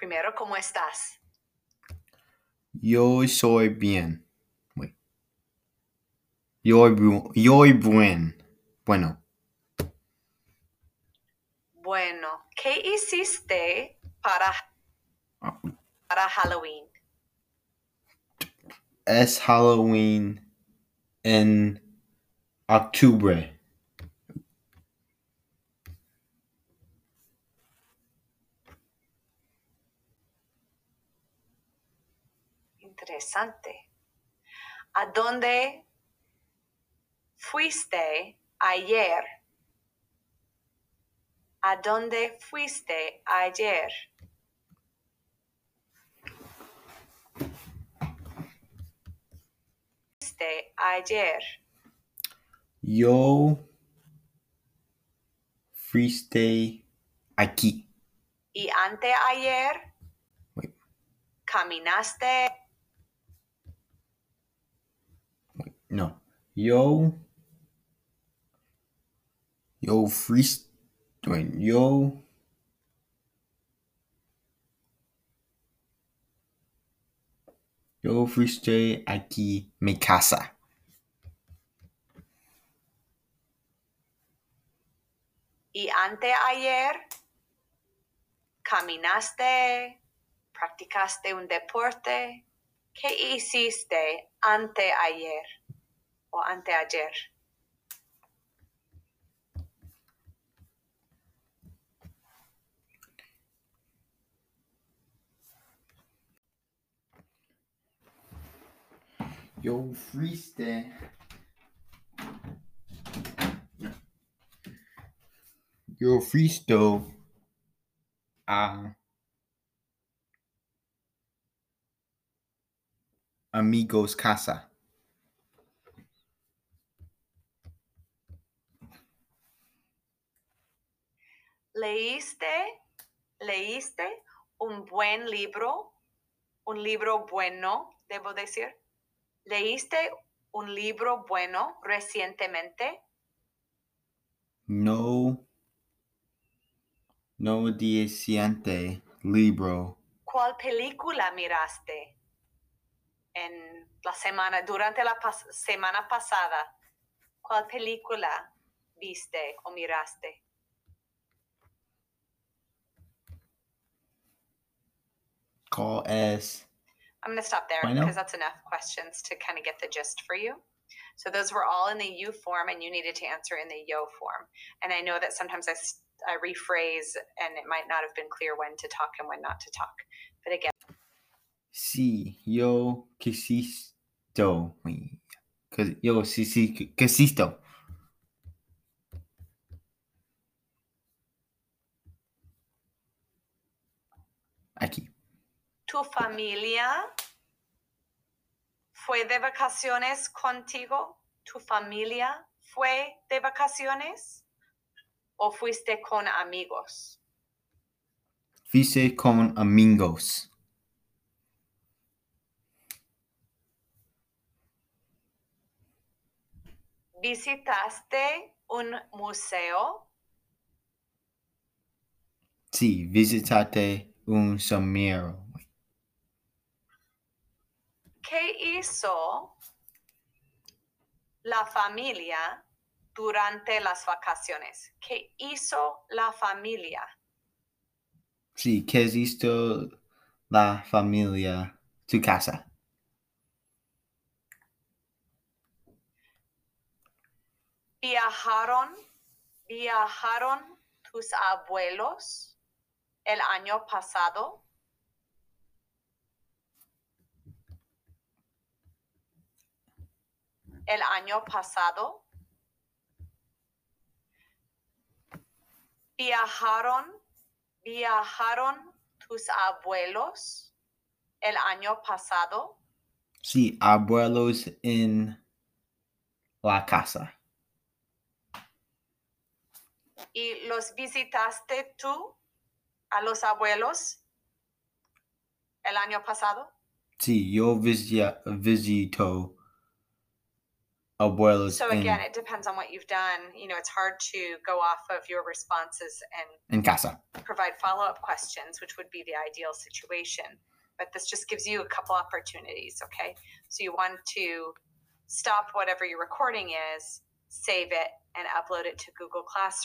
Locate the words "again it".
291.90-292.32